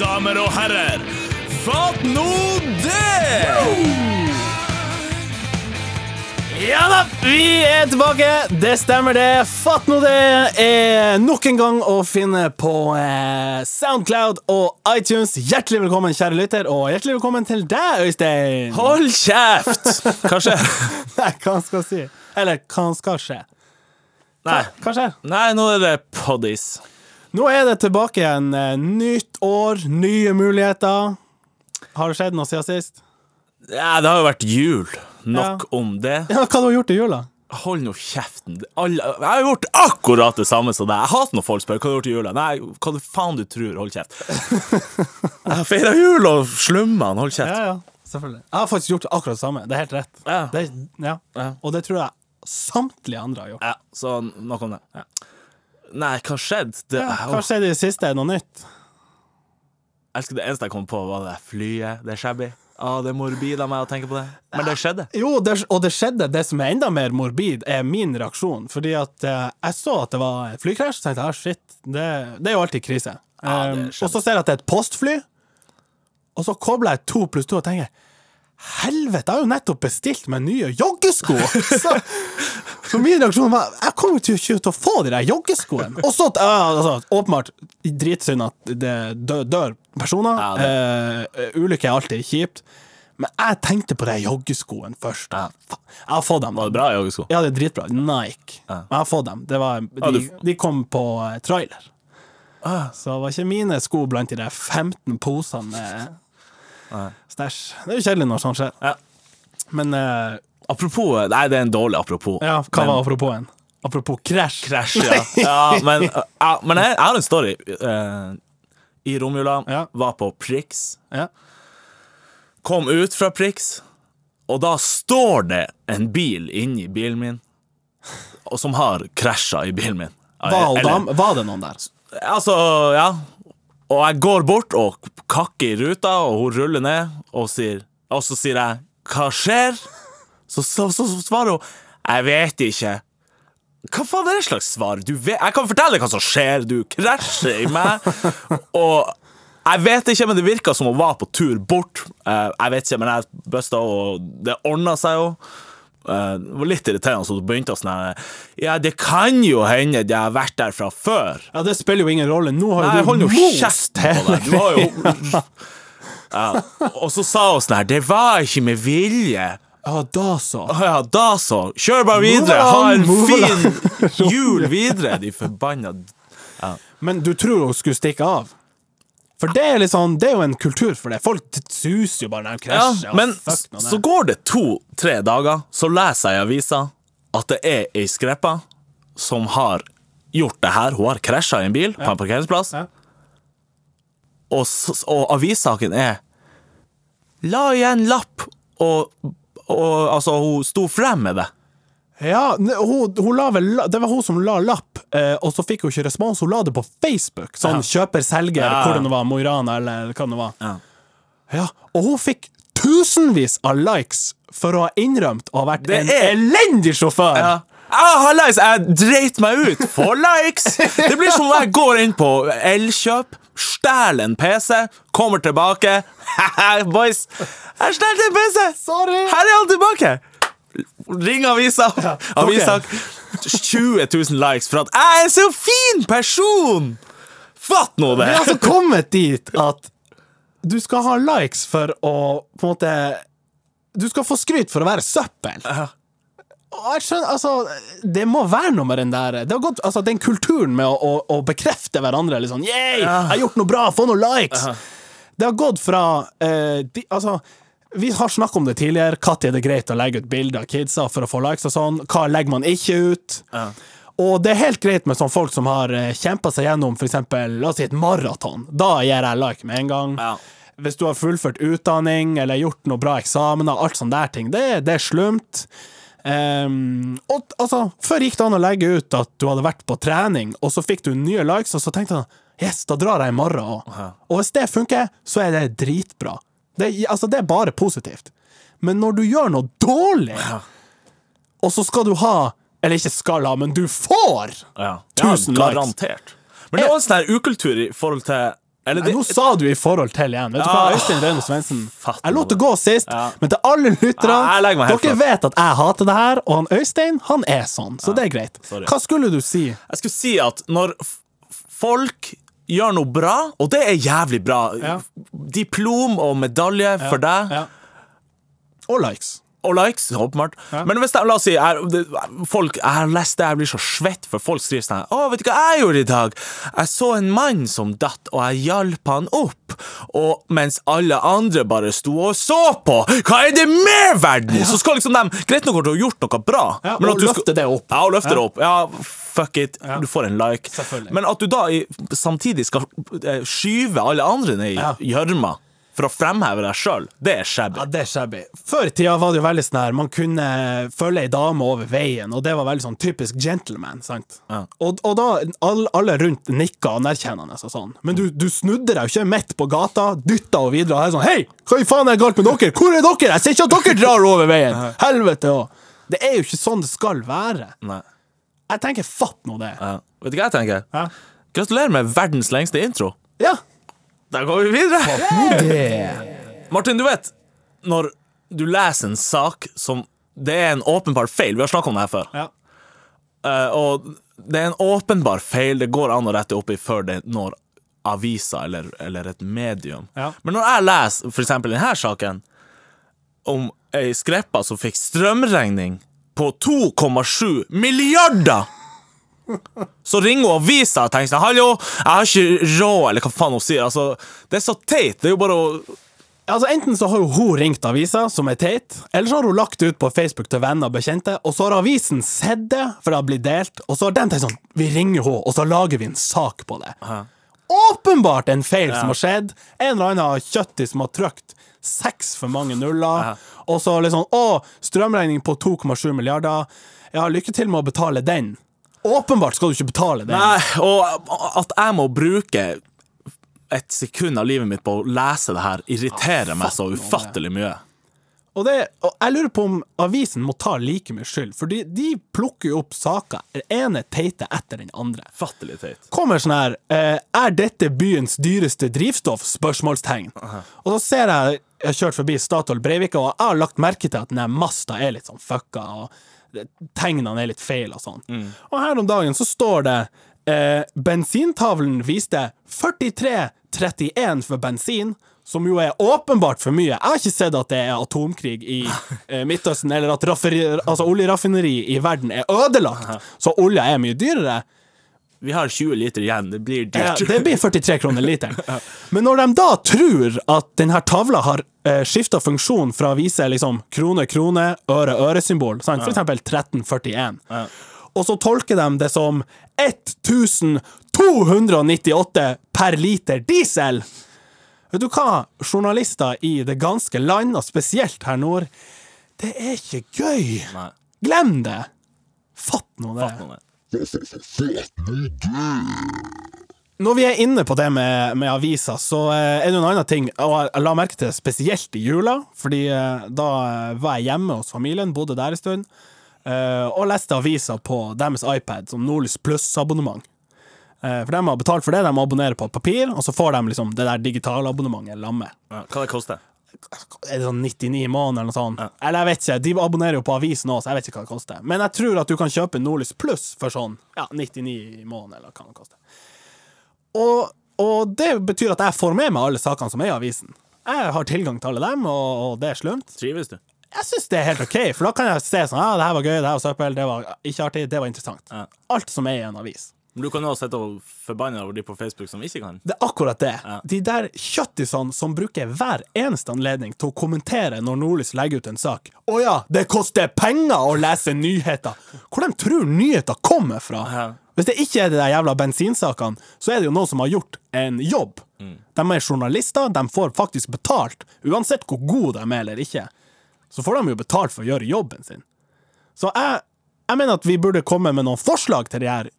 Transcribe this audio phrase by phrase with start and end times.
[0.00, 1.02] damer og herrer,
[1.64, 2.28] fatt nå
[2.82, 4.02] det!
[6.62, 8.26] Ja da, vi er tilbake.
[8.62, 9.42] Det stemmer, det.
[9.50, 10.12] Fatt nå det
[10.62, 15.34] er nok en gang å finne på eh, Soundcloud og iTunes.
[15.40, 18.70] Hjertelig velkommen, kjære lytter, og hjertelig velkommen til deg, Øystein.
[18.78, 19.90] Hold kjeft!
[20.22, 20.62] Hva skjer?
[21.18, 22.04] Nei, hva han skal si?
[22.38, 23.42] Eller hva han skal skje?
[24.46, 24.62] Nei.
[24.86, 25.18] Hva skjer?
[25.34, 26.76] Nei, nå er det poddis.
[27.32, 28.52] Nå er det tilbake igjen.
[28.54, 31.16] eh, Nytt år, nye muligheter.
[31.96, 33.02] Har det skjedd noe siden sist?
[33.70, 34.88] Ja, det har jo vært jul.
[35.24, 36.26] Nok om det.
[36.32, 37.20] Ja, Hva har du gjort i jula?
[37.62, 38.56] Hold nå kjeften.
[38.80, 41.02] Alle, jeg har gjort akkurat det samme som deg.
[41.04, 42.32] Jeg hater når folk spør hva du har gjort i jula.
[42.36, 43.74] Nei, hva du faen du tror.
[43.76, 44.16] Hold kjeft.
[45.52, 47.10] Jeg feira jul og slumma.
[47.18, 47.52] Hold kjeft.
[47.52, 48.40] Ja, ja, selvfølgelig.
[48.46, 49.64] Jeg har faktisk gjort akkurat det samme.
[49.68, 50.22] Det er helt rett.
[50.24, 50.40] Ja.
[50.54, 50.64] Det,
[51.04, 51.14] ja.
[51.36, 51.46] Ja.
[51.60, 52.10] Og det tror jeg
[52.48, 53.68] samtlige andre har gjort.
[53.68, 55.04] Ja, så nok om det.
[55.92, 56.82] Nei, hva skjedde?
[56.88, 58.06] Det, Ja, hva skjedde i det siste?
[58.08, 58.64] Er det noe nytt?
[60.12, 62.02] jeg elsker det eneste jeg kom på, var det flyet.
[62.04, 62.50] Det er shabby.
[62.82, 64.26] Å, det er morbid av meg å tenke på det.
[64.52, 65.06] Men det skjedde.
[65.16, 66.26] Jo, det, og det skjedde.
[66.34, 68.66] Det som er enda mer morbid, er min reaksjon.
[68.72, 72.06] Fordi at eh, jeg så at det var et flykrasj, så tenkte ah, shit, det,
[72.44, 73.16] det er jo alltid krise.
[73.16, 74.06] Ja, Um, skjedde.
[74.06, 75.14] og så ser jeg at det er et postfly,
[76.38, 77.88] og så kobler jeg to pluss to og tenker
[78.82, 81.34] Helvete, jeg har jo nettopp bestilt meg nye joggesko!
[81.82, 81.96] så,
[82.90, 86.02] så min reaksjon var Jeg kommer jo ikke til å få de der joggeskoene.
[86.06, 87.50] Og så, altså, åpenbart,
[87.82, 88.94] dritsynd at det
[89.26, 90.38] dør, dør personer.
[90.38, 90.70] Ja,
[91.32, 92.62] Eh, ulykker er alltid kjipt.
[93.20, 95.34] Men jeg tenkte på de joggeskoene først.
[95.36, 95.50] Ja.
[95.68, 96.56] Jeg har fått dem.
[96.58, 97.26] Var det bra joggesko?
[97.30, 97.84] Ja, det er dritbra.
[97.92, 98.62] Nike.
[98.70, 99.42] Men jeg har fått dem.
[99.50, 101.90] Det var, de, du- de kom på eh, trailer.
[102.62, 102.88] Ah.
[102.94, 106.18] Så det var ikke mine sko blant de der 15 posene med
[107.32, 107.58] stæsj.
[107.86, 108.72] Det er jo kjedelig når sånt skjer.
[108.82, 108.94] Ja.
[109.72, 110.38] Men eh,
[110.72, 112.38] Apropos Nei, det er en dårlig apropos.
[112.44, 113.46] ja, hva var apropos en?
[113.84, 114.60] Apropos krasj.
[114.68, 115.20] Krasj, ja.
[115.46, 117.54] ja men ja, men jeg, jeg har en story.
[117.66, 118.28] Eh,
[119.10, 119.86] I romjula Ja.
[119.92, 120.98] var på Prix.
[121.10, 121.28] Ja.
[122.62, 123.80] Kom ut fra Prix,
[124.46, 127.40] og da står det en bil inni bilen min
[128.52, 130.14] og som har krasja i bilen min.
[130.42, 131.78] Var, Eller- dam, var det noen der?
[132.28, 132.54] Altså,
[132.94, 133.06] ja.
[133.92, 134.96] Og jeg går bort og
[135.30, 137.82] kakker i ruta, og hun ruller ned, og, sier,
[138.12, 139.80] og så sier jeg 'hva skjer?'
[140.52, 141.60] Så, så, så, så svarer hun
[142.08, 143.00] 'jeg vet ikke'.
[143.90, 145.00] Hva faen er det slags svar?
[145.02, 146.62] Du vet, jeg kan fortelle hva som skjer.
[146.68, 148.04] Du krasjer i meg.
[148.78, 149.10] Og
[149.62, 152.04] jeg vet ikke, men det virka som hun var på tur bort.
[152.26, 155.26] Eh, jeg vet ikke, men jeg busta, og det ordna seg jo.
[156.08, 158.14] Eh, det var litt irriterende, så du begynte sånn
[158.60, 161.42] Ja, det kan jo hende jeg har vært der fra før.
[161.52, 162.52] Ja, Det spiller jo ingen rolle.
[162.54, 164.48] Nå har Nei, jo du most kjeft på deg.
[164.48, 165.42] Du har jo
[166.32, 166.46] ja.
[166.94, 169.50] Og så sa hun sånn her Det var ikke med vilje.
[169.82, 170.64] Ja, da så.
[170.78, 171.72] Ja, da så.
[171.74, 172.58] Kjør bare videre.
[172.62, 173.72] Ha en fin
[174.30, 175.94] jul videre, de forbanna
[177.00, 178.52] Men du tror hun skulle stikke av?
[179.42, 181.18] For det er, sånn, det er jo en kultur for det.
[181.24, 183.08] Folk suser jo bare når de krasjer.
[183.08, 183.32] Ja, men
[183.82, 186.82] så går det to-tre dager, så leser jeg i avisa
[187.34, 188.60] at det er ei skrepa
[189.18, 189.82] som har
[190.36, 190.94] gjort det her.
[190.94, 192.84] Hun har krasja i en bil på en parkeringsplass, Ja.
[194.52, 194.62] og,
[195.10, 196.20] og avissaken er
[197.42, 198.44] La igjen lapp,
[198.78, 199.10] og,
[199.66, 201.48] og altså, hun sto frem med det.
[202.22, 205.82] Ja, hun, hun la vel, det var hun som la lapp, eh, og så fikk
[205.86, 206.40] hun ikke respons.
[206.44, 207.56] Hun la det på Facebook.
[207.58, 208.84] Sånn kjøper-selger, Ja.
[208.86, 210.52] hvor det var, Mo i Rana eller hva det var.
[210.60, 210.74] Ja.
[211.52, 215.98] Ja, og hun fikk tusenvis av likes for å ha innrømt å ha vært Det
[216.00, 217.36] en er- elendig sjåfør.
[217.36, 217.60] Ja.
[217.92, 218.56] Ah, likes.
[218.56, 219.82] jeg dreit meg ut!
[219.92, 220.76] For likes!
[220.78, 225.98] Det blir som når jeg går inn på Elkjøp, stjeler en PC, kommer tilbake
[226.94, 228.64] Boys, jeg stjal en PC!
[228.80, 229.26] Sorry!
[229.28, 230.14] Her er han tilbake!
[231.22, 231.88] Ring avisa.
[232.40, 232.80] Avisa
[233.42, 236.92] 20 000 likes for at jeg er en så fin person!
[237.62, 238.26] Fatt nå det!
[238.26, 239.90] Vi har altså kommet dit at
[240.62, 242.14] du skal ha likes for å
[242.58, 242.92] på en måte
[243.98, 245.58] Du skal få skryt for å være søppel.
[246.72, 247.50] Og jeg skjønner, altså
[248.16, 250.94] Det må være noe med den der Det har gått, altså Den kulturen med å,
[250.94, 252.40] å, å bekrefte hverandre.
[252.40, 253.88] Litt sånn Yeah, jeg har gjort noe bra!
[253.94, 254.64] Få noen likes!
[255.36, 256.02] Det har gått fra
[256.44, 257.38] eh, de, Altså
[257.94, 259.18] vi har snakket om det tidligere.
[259.20, 261.74] Når er det greit å legge ut bilder av kidsa for å få likes og
[261.74, 262.00] sånn?
[262.06, 263.38] Hva legger man ikke ut?
[264.22, 267.56] Og det er helt greit med sånne folk som har kjempa seg gjennom for eksempel,
[267.62, 268.66] la oss si et maraton.
[268.68, 270.18] Da gir jeg like med en gang.
[270.20, 270.34] Ja.
[270.82, 274.64] Hvis du har fullført utdanning eller gjort noe bra eksamener, alt sånne der ting, det,
[274.86, 275.66] det er slumt.
[276.22, 279.98] Um, og altså, Før gikk det an å legge ut at du hadde vært på
[280.00, 283.34] trening, og så fikk du nye likes, og så tenkte jeg yes, da drar jeg
[283.34, 283.92] i morgen òg.
[284.30, 286.36] Og hvis det funker, så er det dritbra.
[286.78, 288.30] Det, altså, det er bare positivt.
[288.80, 290.38] Men når du gjør noe dårlig,
[291.62, 292.52] og så skal du ha
[292.82, 294.96] Eller ikke skal ha, men du får Ja.
[295.14, 296.34] Tusen ja, likes.
[296.72, 298.50] Men det er også en sånn ukultur i forhold til
[298.84, 300.50] Eller Nei, Nå sa du i forhold til igjen.
[300.56, 301.84] Vet du hva, Ah, Øystein Røyne Svendsen
[302.24, 303.30] Jeg lot det gå sist, Ja.
[303.40, 306.54] men til alle Ja, legger meg helt Dere vet at jeg hater det her, og
[306.56, 308.58] han Øystein, han er sånn, så det er greit.
[308.66, 308.86] sorry.
[308.90, 309.68] Hva skulle du si?
[309.68, 310.96] Jeg skulle si at når
[311.68, 312.34] folk
[312.72, 314.96] gjør noe bra, og det er jævlig bra Ja.
[315.52, 317.66] Diplom og medalje for deg, Ja.
[318.88, 319.41] Og likes.
[319.62, 320.56] Og likes, åpenbart.
[320.86, 322.02] Men hvis det, la oss si jeg, det,
[322.50, 325.42] folk, jeg har lest det, jeg blir så svett, for folk skriver sånn Å, vet
[325.44, 326.36] du hva jeg gjorde i dag?
[326.76, 329.76] Jeg så en mann som datt, og jeg hjalp han opp.
[330.18, 332.98] Og mens alle andre bare sto og så på.
[333.24, 334.58] Hva er det med verden?!
[334.68, 337.20] Så skal liksom de Greit nok at du har gjort noe bra, Ja, men at
[337.22, 337.86] du løfte det opp.
[337.90, 338.38] Ja, og løfte Ja.
[338.38, 338.58] det opp.
[338.62, 340.70] Ja, fuck it, du får en like.
[341.10, 341.64] Men at du da
[342.16, 342.84] samtidig skal
[343.22, 344.94] eh, skyve alle andre ned i Ja.
[345.00, 345.56] gjørma
[345.92, 347.80] for å fremheve deg sjøl, det er shabby.
[347.82, 348.38] Ja, det er shabby.
[348.68, 350.46] Før i tida var det jo veldig sånn her Man kunne
[350.96, 354.00] følge ei dame over veien, og det var veldig sånn typisk gentleman.
[354.02, 354.38] sant?
[354.48, 354.62] Ja.
[354.80, 355.26] Og, og da
[355.68, 357.92] alle, alle rundt nikka anerkjennende og sånn.
[358.02, 361.14] Men du, du snudde deg jo ikke midt på gata, dytta henne videre og er
[361.16, 362.72] sånn Hei, hva i faen er galt med dere?
[362.76, 363.34] Hvor er dere?
[363.34, 364.78] Jeg ser ikke at dere drar over veien!
[365.02, 365.82] Helvete òg!
[366.12, 367.68] Det er jo ikke sånn det skal være.
[367.88, 368.00] Nei.
[368.72, 369.74] Jeg tenker fatt nå det.
[369.76, 369.98] Ja.
[370.24, 370.82] Vet du hva jeg tenker?
[370.92, 371.04] Ja.
[371.56, 373.12] Gratulerer med verdens lengste intro.
[373.42, 373.54] Ja.
[374.32, 375.02] Da går vi videre.
[375.60, 376.10] Det.
[376.70, 377.32] Martin, du vet
[377.84, 378.08] når
[378.48, 381.56] du leser en sak som Det er en åpenbar feil.
[381.56, 382.28] Vi har snakka om det her før.
[382.32, 382.46] Ja.
[383.44, 384.06] Uh, og
[384.48, 385.76] det er en åpenbar feil.
[385.82, 387.52] Det går an å rette opp i før det når
[388.08, 390.08] avisa eller, eller et medium.
[390.16, 390.30] Ja.
[390.42, 392.40] Men når jeg leser eksempel denne saken
[393.52, 396.00] om ei skreppa som fikk strømregning
[396.38, 398.64] på 2,7 milliarder
[400.04, 403.56] så ringer hun avisa og tenker sånn Hallo, jeg har ikke råd, eller hva faen
[403.56, 403.82] hun sier.
[403.86, 404.12] Altså,
[404.50, 405.20] det er så teit.
[405.20, 405.68] Det er jo bare å
[406.52, 409.54] Altså Enten så har jo hun ringt avisa, som er teit, eller så har hun
[409.56, 412.82] lagt det ut på Facebook til venner og bekjente, og så har avisen sett det,
[412.98, 415.54] for det har blitt delt, og så har de tenkt sånn Vi ringer henne, og
[415.54, 416.96] så lager vi en sak på det.
[417.72, 419.54] Åpenbart en feil som har skjedd.
[419.78, 423.32] En eller annen kjøttis som har trykt seks for mange nuller,
[423.70, 424.44] og så liksom Å,
[424.82, 426.66] strømregning på 2,7 milliarder.
[427.14, 428.56] Ja, lykke til med å betale den.
[429.02, 430.36] Åpenbart skal du ikke betale det.
[430.36, 432.66] Nei, og at jeg må bruke
[433.72, 437.72] et sekund av livet mitt på å lese det her, irriterer meg så ufattelig mye.
[438.52, 441.78] Og, det, og jeg lurer på om avisen må ta like mye skyld, for de,
[441.88, 445.24] de plukker jo opp saker, den ene teite etter den andre.
[445.32, 446.10] Fattelig teit.
[446.12, 449.44] Kommer sånn her eh, Er dette byens dyreste drivstoff?
[449.48, 450.34] Spørsmålstegn.
[450.36, 454.06] Og så ser jeg Jeg har kjørt forbi Statoil Breivika, og jeg har lagt merke
[454.06, 456.12] til at den masta er litt sånn fucka, og
[456.98, 458.22] tegnene er litt feil og sånn.
[458.70, 459.98] Og her om dagen så står det
[460.50, 465.14] eh, Bensintavlen viste 43,31 for bensin.
[465.44, 466.92] Som jo er åpenbart for mye.
[466.92, 468.84] Jeg har ikke sett at det er atomkrig i
[469.26, 474.60] eh, Midtøsten, eller at altså, oljeraffineri i verden er ødelagt, så olja er mye dyrere.
[475.42, 478.54] Vi har 20 liter igjen, det blir Ja, det blir 43 kroner literen.
[479.10, 483.48] Men når de da tror at denne tavla har eh, skifta funksjon fra å vise
[483.50, 487.42] liksom krone, krone, øre, øre-symbol, for eksempel 1341,
[488.12, 489.42] og så tolker de det som
[489.82, 492.46] 1298
[492.78, 494.02] per liter diesel
[494.92, 498.68] Vet du hva, journalister i det ganske land, og spesielt her nord,
[499.40, 500.60] det er ikke gøy.
[500.74, 500.90] Nei.
[501.24, 501.88] Glem det.
[502.52, 503.24] Fatt nå det.
[503.40, 503.71] Nå, nei.
[507.02, 510.06] Når vi er inne på det med, med aviser, så eh, er det en annen
[510.08, 514.60] ting, jeg la merke til spesielt i jula, fordi eh, da eh, var jeg hjemme
[514.60, 515.86] hos familien, bodde der en stund,
[516.42, 520.24] og leste aviser på deres iPad som Nordlys Pluss-abonnement.
[520.98, 523.92] For de har betalt for det, de abonnerer på papir, og så får de liksom
[523.94, 525.52] det der digitalabonnementet lamme.
[525.70, 526.42] Ja, hva det koster
[527.30, 528.82] Er det sånn 99 i måneden eller noe sånt?
[529.02, 531.24] Eller jeg vet ikke, de abonnerer jo på avisen også, så jeg vet ikke hva
[531.26, 531.64] det koster.
[531.72, 535.38] Men jeg tror at du kan kjøpe Nordlys Pluss for sånn ja, 99 i måneden,
[535.38, 535.98] eller hva det koster.
[537.22, 537.52] Og,
[537.84, 540.54] og det betyr at jeg får med meg alle sakene som er i avisen.
[540.82, 543.14] Jeg har tilgang til alle dem, og, og det er slumt.
[543.20, 543.58] Trives du?
[543.92, 546.14] Jeg syns det er helt OK, for da kan jeg se sånn Ja, det her
[546.16, 548.44] var gøy, det her var søppel, det var ikke artig, det var interessant.
[548.48, 548.64] Ja.
[548.96, 549.90] Alt som er i en avis.
[550.14, 552.80] Men du kan også sitte og forbanne over de på Facebook som ikke kan.
[552.84, 553.54] Det er akkurat det.
[553.88, 558.68] De der kjøttisene som bruker hver eneste anledning til å kommentere når Nordlys legger ut
[558.74, 559.08] en sak.
[559.24, 561.96] Å ja, det koster penger å lese nyheter!
[562.28, 564.04] Hvor de tror nyheter kommer fra?
[564.12, 564.26] Ja.
[564.52, 567.32] Hvis det ikke er de der jævla bensinsakene, så er det jo noen som har
[567.32, 568.42] gjort en jobb.
[568.94, 573.06] De er journalister, de får faktisk betalt, uansett hvor gode de er eller ikke.
[573.72, 575.40] Så får de jo betalt for å gjøre jobben sin.
[576.14, 576.60] Så jeg,
[577.08, 579.30] jeg mener at vi burde komme med noen forslag til de her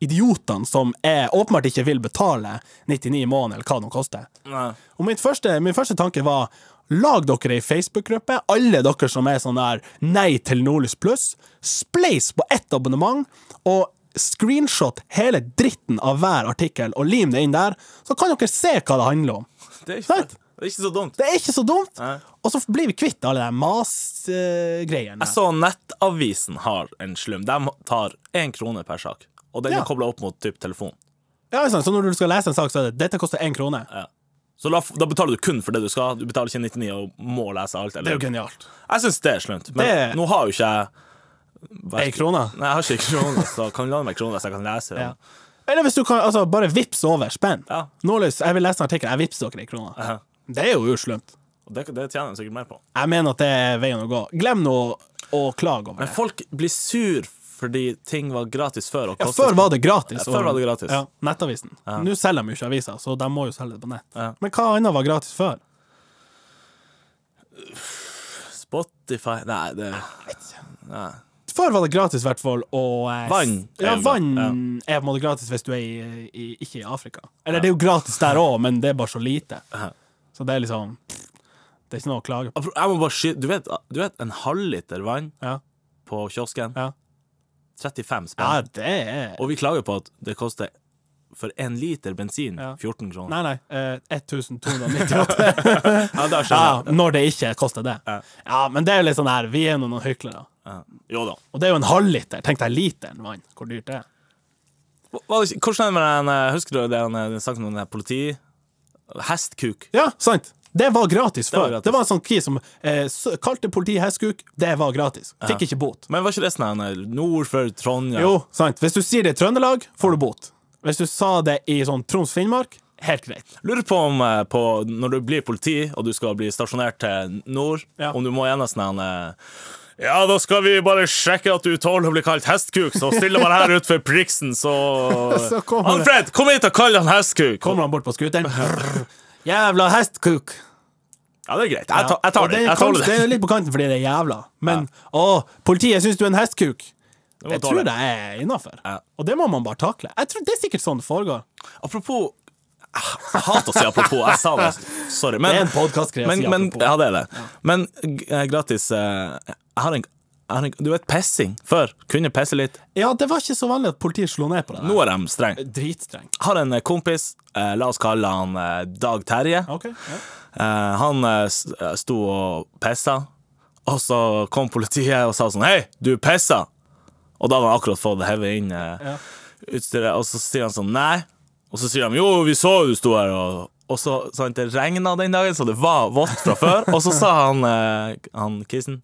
[0.00, 4.26] idiotene som jeg åpenbart ikke vil betale 99 i måneden, eller hva det koster.
[4.48, 4.70] Nei.
[4.98, 6.48] Og mitt første, min første tanke var
[6.90, 11.36] Lag dere ei Facebook-gruppe, alle dere som er sånn der nei til Nordlys Pluss.
[11.62, 13.28] Spleis på ett abonnement,
[13.62, 18.50] og screenshot hele dritten av hver artikkel og lim det inn der, så kan dere
[18.50, 19.46] se hva det handler om.
[19.86, 21.14] Det er ikke, det er ikke så dumt.
[21.20, 22.02] Det er ikke så dumt.
[22.02, 22.16] Nei.
[22.40, 25.22] Og så blir vi kvitt alle de masgreiene.
[25.22, 27.46] Jeg så Nettavisen har en slum.
[27.46, 29.29] De tar én krone per sak.
[29.54, 29.80] Og den Ja.
[29.80, 30.92] er kobla opp mot typ telefon.
[31.52, 31.84] Ja, sant?
[31.84, 33.86] Så når du skal lese en sak, så er det dette koster én krone.
[33.90, 34.06] Ja.
[34.60, 36.16] Så da, da betaler du kun for det du skal.
[36.20, 37.94] Du betaler ikke 99 og må lese alt.
[37.94, 38.66] Det er jo genialt.
[38.90, 39.74] Jeg syns det er slunt.
[39.74, 40.88] Men Det- nå har jo ikke jeg
[42.00, 42.50] Ei krone.
[42.56, 44.96] Nei, jeg har ikke kroner, så kan du låne meg krone så jeg kan lese.
[44.96, 45.12] Ja.
[45.68, 47.64] Eller hvis du kan altså, bare vips over spenn.
[47.68, 47.82] Ja.
[48.02, 49.92] Nåløs, jeg vil lese en artikkel, jeg vipser dere ei krone.
[49.98, 50.18] Ja.
[50.48, 51.36] Det er jo uslumt.
[51.70, 52.78] Det, det tjener jeg sikkert mer på.
[52.96, 54.22] Jeg mener at det er veien å gå.
[54.40, 54.76] Glem nå
[55.36, 56.06] å klage over det.
[56.08, 57.28] Men folk blir sur
[57.60, 59.12] fordi ting var gratis før.
[59.20, 60.22] Ja, før var det gratis.
[60.24, 60.90] Ja, før var det gratis.
[60.92, 61.74] Ja, Nettavisen.
[62.06, 64.06] Nå selger de jo ikke aviser, så de må jo selge det på nett.
[64.16, 64.30] Ja.
[64.40, 65.58] Men hva annet var gratis før?
[68.54, 69.90] Spotify Nei, det
[70.90, 71.10] Nei.
[71.50, 72.62] Før var det gratis, i hvert fall.
[72.76, 74.46] Og eh, Vann Ja, vann ja.
[74.94, 77.24] er på en måte gratis hvis du er i, i, ikke i Afrika.
[77.44, 79.58] Eller det er jo gratis der òg, men det er bare så lite.
[79.74, 79.88] Ja.
[80.36, 82.62] Så det er liksom Det er ikke noe å klage på.
[82.70, 85.56] Jeg må bare skyte Du vet, du vet en halvliter vann Ja,
[86.08, 86.78] på kiosken?
[87.80, 87.90] Ja.
[87.90, 88.44] 35 spenn.
[88.46, 90.68] ja det er Og vi klager på at det koster
[91.36, 92.72] for en liter bensin Ja.
[92.76, 93.30] 14 kroner.
[93.30, 93.78] Nei, nei.
[93.78, 95.36] Eh, 1298.
[96.14, 96.94] Ja, da ja, skjønner jeg.
[96.98, 97.94] når det ikke koster det.
[98.06, 98.16] Ja.
[98.44, 100.42] Ja, men det er jo litt sånn her, vi er noen hyklere.
[100.66, 100.80] Ja.
[101.08, 101.36] Jo da.
[101.54, 102.42] Og det er jo en halvliter.
[102.46, 104.08] Tenk deg literen vann, hvor dyrt det er.
[105.10, 107.88] Hvordan er det med den eh, Husker du det han, sa den saken om den
[107.90, 108.20] politi...
[109.26, 109.88] Hestkuk?
[109.96, 110.52] Ja, sant.
[110.72, 111.66] Det var gratis var før.
[111.66, 111.92] Det gratis.
[111.92, 113.06] var en sånn key som eh,
[113.42, 114.44] kalte politiet hestkuk.
[114.54, 115.32] Det var gratis.
[115.48, 116.06] Fikk ikke bot.
[116.08, 118.22] Men var ikke det sånn nord for Trondheim?
[118.22, 118.78] Jo, sant.
[118.82, 120.52] Hvis du sier det i Trøndelag, får du bot.
[120.86, 123.58] Hvis du sa det i sånn Troms-Finnmark, helt greit.
[123.66, 127.40] Lurer på om eh, på, når du blir politi og du skal bli stasjonert til
[127.50, 128.12] nord, Ja.
[128.14, 129.32] om du må gjennom sånn eh,
[130.00, 133.42] Ja, da skal vi bare sjekke at du tåler å bli kalt hestkuk, så stiller
[133.42, 134.72] bare her utenfor Priksen, så
[135.50, 137.58] Så Alfred, kom hit og kall han hestkuk!
[137.60, 138.46] Kommer han bort på scooteren
[139.48, 140.54] Jævla hestkuk.
[141.48, 141.88] Ja, det er greit.
[141.90, 142.58] Jeg, tar- jeg tar det.
[142.62, 143.18] Jeg tar det det.
[143.24, 144.40] er litt på kanten fordi det er jævla.
[144.66, 146.84] Men å, politiet syns du er en hestkuk.
[147.40, 147.80] Det tåle.
[147.80, 148.76] tror jeg er innafor.
[149.18, 150.10] Og det må man bare takle.
[150.12, 151.42] Jeg tror Det er sikkert sånn det foregår.
[151.80, 152.34] Apropos
[152.90, 154.20] Jeg hater å si apropos.
[154.28, 154.70] Jeg sa det.
[155.14, 155.38] Sorry.
[155.40, 157.24] Men, Det er en å men, men, ja, det er det.
[157.62, 157.86] Men
[158.28, 160.02] eh, gratis eh, Jeg jeg har en
[160.80, 161.92] Du vet pessing før?
[162.10, 162.78] Kunne pesse litt.
[162.98, 164.82] Ja, det var ikke så vanlig at politiet slo ned på det.
[164.88, 165.58] Nå er de streng.
[165.76, 166.26] Dritstreng.
[166.42, 169.62] Har en eh, kompis, eh, la oss kalle han eh, Dag Terje.
[169.70, 169.86] OK.
[169.92, 170.18] Ja.
[170.58, 173.20] Eh, han eh, eh, sto og pissa,
[173.90, 174.18] og så
[174.50, 176.64] kom politiet og sa sånn Hei, du pissa!
[177.40, 179.14] Og da hadde han akkurat fått hevet inn eh, Ja.
[179.78, 181.20] utstyret, og så sier han sånn Nei.
[181.70, 184.72] Og så sier de jo, vi så du sto her, og, og så sant, det
[184.74, 186.88] regna den dagen, så det var vått fra før.
[186.90, 188.98] Og så sa han, eh, han kissen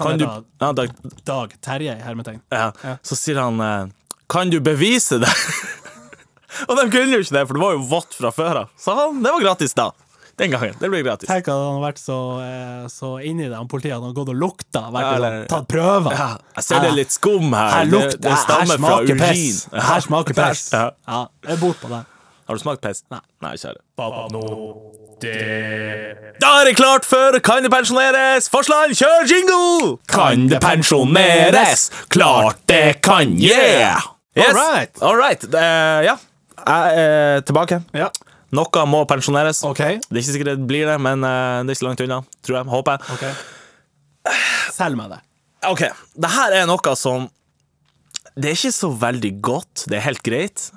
[0.00, 0.92] Kan du det ja, Dag,
[1.28, 2.40] Dag Terje i hermetegn.
[2.50, 2.70] ja.
[2.84, 2.96] Ja.
[3.06, 3.88] Så sier han eh,
[4.30, 5.30] Kan du bevise det?
[6.68, 8.70] og de kunne jo ikke det, for det var jo vått fra før av.
[8.78, 9.90] Så han, det var gratis da.
[10.40, 10.76] Den gangen.
[10.80, 11.28] Det ble gratis.
[11.28, 14.30] Tenk at han har vært så, eh, så inni det, han politiet, hadde har gått
[14.32, 16.14] og lukta, vært Ja, og tatt prøver.
[16.16, 17.74] Ja, jeg ser det er litt skum her.
[17.74, 19.68] Her Det- lukter det stammer Her smaker piss.
[19.90, 20.64] Her smaker piss.
[20.72, 20.86] Ja.
[21.06, 22.00] Ja, jeg er bort på det.
[22.48, 23.04] Har du smakt piss?
[23.12, 23.20] Nei.
[23.44, 23.78] Nei, kjære.
[25.20, 28.48] Da er det klart for Kan det pensjoneres?
[28.52, 29.98] Forsland, kjør jingle!
[30.10, 31.90] Kan det pensjoneres?
[32.12, 34.00] Klart det kan, yeah!
[34.36, 34.54] Yes.
[34.54, 35.02] All right.
[35.02, 35.42] All right.
[35.44, 36.14] Eh, ja,
[36.60, 37.80] jeg er tilbake.
[37.98, 38.08] Ja.
[38.54, 39.62] Noe må pensjoneres.
[39.66, 39.98] Okay.
[40.06, 42.20] Det er ikke sikkert det blir det, men eh, det er ikke langt unna.
[42.46, 42.70] Tror jeg.
[42.70, 43.16] Håper jeg.
[43.16, 44.36] Okay.
[44.74, 45.20] Selg meg det.
[45.68, 45.82] OK.
[46.16, 47.26] Det her er noe som
[48.38, 49.84] Det er ikke så veldig godt.
[49.90, 50.70] Det er helt greit.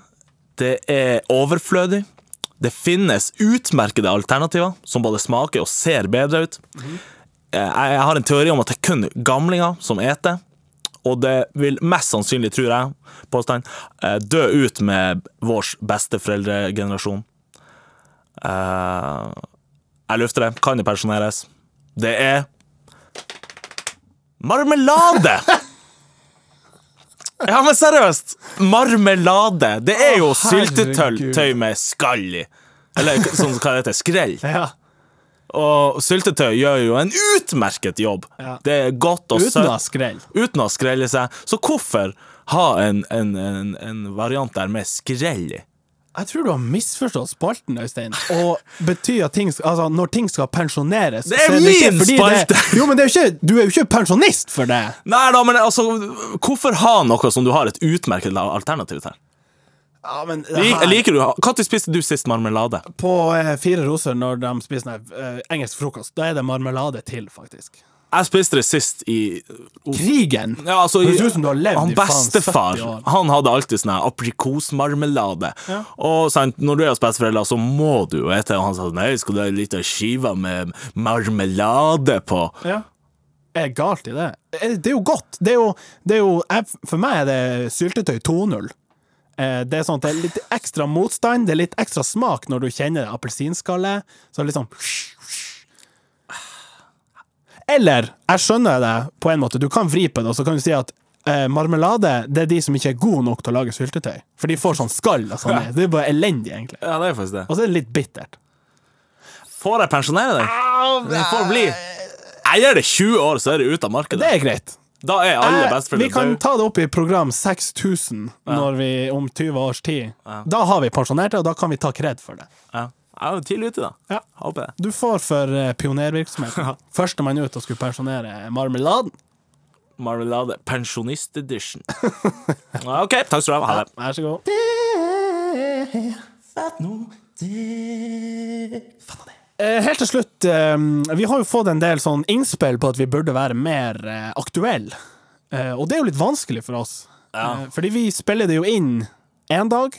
[0.59, 2.03] Det er overflødig.
[2.61, 6.59] Det finnes utmerkede alternativer som både smaker og ser bedre ut.
[7.51, 10.39] Eh, Jeg har en teori om at det er kun gamlinger som eter.
[11.05, 12.93] Og det vil mest sannsynlig, tror jeg,
[13.29, 13.65] påstand,
[14.03, 17.23] eh, dø ut med vår besteforeldregenerasjon.
[18.45, 19.31] Eh,
[20.09, 20.61] Jeg lufter det.
[20.61, 21.45] Kan det pensjoneres?
[21.97, 22.45] Det er
[24.43, 25.39] Marmelade!
[27.49, 28.37] Ja, men seriøst!
[28.63, 29.79] Marmelade.
[29.83, 32.45] Det er jo syltetøy med skall i.
[32.99, 34.35] Eller sånn hva det heter, skrell.
[34.45, 34.67] Ja.
[35.53, 38.25] Og syltetøy gjør jo en utmerket jobb.
[38.41, 38.55] Ja.
[38.65, 40.21] Det er godt og Uten å ha skrell.
[40.33, 41.33] Uten å skrelle seg.
[41.45, 42.15] Så hvorfor
[42.53, 45.61] ha en, en, en, en variant der med skrell i?
[46.13, 48.13] Jeg tror du har misforstått spalten, Øystein.
[48.35, 52.53] Og betyr at ting, altså, når ting skal pensjoneres Det er så ikke min spalte!
[52.53, 54.81] Det, jo, men det er ikke, du er jo ikke pensjonist for det.
[55.09, 55.87] Nei da, men altså,
[56.37, 59.17] hvorfor ha noe som du har et utmerket alternativ til?
[60.03, 60.85] Ja, men her...
[60.91, 62.81] liker du Når spiste du sist marmelade?
[62.99, 67.01] På eh, Fire roser, når de spiser sånn, eh, engelsk frokost, da er det marmelade
[67.07, 67.79] til, faktisk.
[68.13, 69.41] Jeg spiste det sist i
[69.87, 70.55] Krigen!
[70.65, 73.01] ja, altså, Høres ut som du har levd han i bestefar 70 år.
[73.15, 75.51] Han hadde alltid sånn aprikosmarmelade.
[75.97, 78.55] Og sant, når du er hos besteforeldre, så må du jo ete.
[78.59, 82.45] Og han sa nei, skal du ha ei lita skive med marmelade på?
[82.67, 82.83] Ja.
[83.53, 84.31] Er det galt i det?
[84.61, 85.37] Eh, Det er jo godt.
[85.39, 85.73] Det er jo,
[86.07, 88.71] det er jo jeg, For meg er det syltetøy 2.0.
[89.37, 92.47] Eh, Det er sånn at det er litt ekstra motstand, det er litt ekstra smak
[92.49, 94.03] når du kjenner appelsinskallet.
[94.33, 94.69] Så litt sånn
[97.71, 100.57] Eller, jeg skjønner det på en måte, du kan vri på det, og så kan
[100.59, 100.91] du si at
[101.29, 104.19] eh, marmelade det er de som ikke er gode nok til å lage syltetøy.
[104.39, 105.71] For de får sånn skall og sånn.
[105.75, 106.81] Det er bare elendig, egentlig.
[106.83, 107.47] Ja, det er faktisk det.
[107.47, 108.39] Og så er det litt bittert.
[109.63, 110.55] Får jeg pensjonere deg?
[111.07, 111.65] Det får bli.
[112.43, 114.19] Jeg gir det 20 år, så er det ute av markedet.
[114.25, 114.75] Det er greit.
[115.03, 119.27] Da er alle Eh, vi kan ta det opp i program 6000 når vi, om
[119.29, 120.13] 20 års tid.
[120.45, 122.47] Da har vi pensjonert det, og da kan vi ta kred for det.
[122.71, 122.89] Ja.
[123.23, 123.91] Jeg er tidlig ute, da.
[124.11, 124.19] Ja.
[124.43, 124.73] Håper jeg.
[124.83, 126.73] Du får for uh, pionervirksomheten.
[126.97, 129.13] Førstemann ut og skulle pensjonere marmeladen.
[130.03, 131.83] Marmelade Pensjonist edition.
[132.83, 133.67] OK, takk skal du ha.
[133.69, 133.93] Ha det.
[133.95, 134.39] Vær så god.
[139.61, 140.77] Eh, Helt til slutt, eh,
[141.15, 143.99] vi har jo fått en del sånn innspill på at vi burde være mer
[144.35, 144.95] aktuelle.
[145.53, 147.07] Eh, Og det er jo litt vanskelig for oss.
[147.33, 147.67] ja.
[147.71, 149.07] Fordi vi spiller det jo inn
[149.51, 149.93] én dag,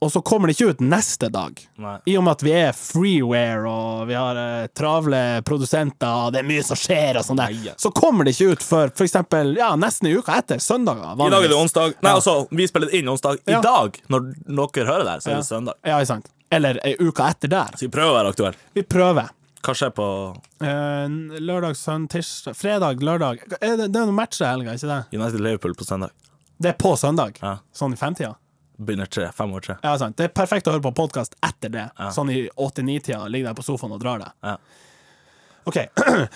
[0.00, 1.58] og så kommer det ikke ut neste dag.
[1.76, 1.94] Nei.
[2.08, 6.40] I og med at vi er freeware, og vi har eh, travle produsenter, og det
[6.40, 9.04] er mye som skjer, og sånn der, Nei, så kommer det ikke ut før for
[9.04, 10.62] eksempel ja, nesten i uka etter.
[10.64, 11.12] Søndager.
[11.20, 11.96] I dag er det onsdag.
[12.00, 13.42] Nei, altså, vi spiller inn onsdag.
[13.46, 13.60] I Ja.
[13.64, 15.74] dag, når dere hører det, her, så er det søndag.
[15.84, 16.32] Ja, ikke sant.
[16.50, 17.76] Eller ei uke etter der.
[17.76, 18.56] Så vi prøver å være aktuelle.
[18.74, 19.28] Vi prøver.
[19.60, 20.06] Hva skjer på
[20.64, 21.08] Eh,
[21.40, 24.98] lørdag, søndag, tirsdag Fredag, lørdag er det, det er noen matcher i helga, ikke det?
[25.18, 26.10] United Liverpool på søndag?
[26.60, 27.36] Det er på søndag.
[27.40, 27.58] Ja.
[27.72, 28.34] Sånn i femtida.
[28.80, 29.26] Begynner tre.
[29.36, 29.74] Fem år tre.
[29.84, 30.16] Ja, sant.
[30.16, 31.86] Det er perfekt å høre på podkast etter det.
[31.98, 32.10] Ja.
[32.16, 33.26] Sånn i åtte-ni-tida.
[33.28, 34.32] Ligger der på sofaen og drar deg.
[34.46, 34.56] Ja.
[35.68, 35.80] OK.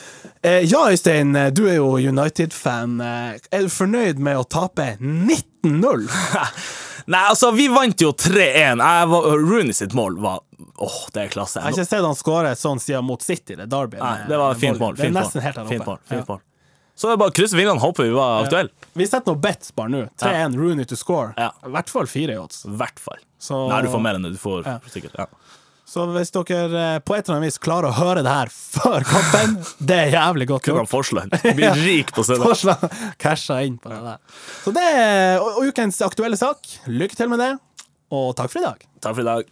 [0.45, 2.99] Eh, ja, Øystein, du er jo United-fan.
[3.01, 6.05] Eh, Er du fornøyd med å tape 19-0?
[7.15, 8.83] Nei, altså, vi vant jo 3-1.
[8.85, 10.43] Jeg Rooney sitt mål var
[10.85, 11.61] Åh, det er klasse.
[11.61, 13.97] Jeg har ikke sett han skåre sånn siden mot City, det derby.
[14.01, 14.97] Nei, det var et fint mål.
[14.99, 15.73] Det er nesten helt der oppe.
[15.77, 15.99] Fint mål.
[16.13, 16.41] Fint mål.
[16.95, 18.71] Så det er bare å krysse fingrene og håpe vi var aktuelle.
[18.95, 20.05] Vi setter noen bets bare nå.
[20.23, 21.33] 3-1 Rooney to score.
[21.37, 21.51] Ja.
[21.67, 22.63] I hvert fall fire i odds.
[22.71, 23.19] Hvert fall.
[23.43, 24.33] Så- Nei, du får mer enn det.
[24.37, 24.79] Du får Ja.
[24.89, 25.27] sikkert ja.
[25.87, 29.05] Så hvis dere eh, på et eller annet vis klarer å høre det her før
[29.05, 29.59] kampen,
[29.91, 30.79] det er jævlig godt gjort.
[30.79, 32.47] Kunne Forsland blir rik på søndag.
[32.55, 32.79] Forslag
[33.19, 34.19] casha inn på det der.
[34.65, 36.59] Så det er ukens aktuelle sak.
[36.87, 37.53] Lykke til med det,
[38.11, 38.87] og takk for i dag.
[39.03, 39.45] Takk for i dag.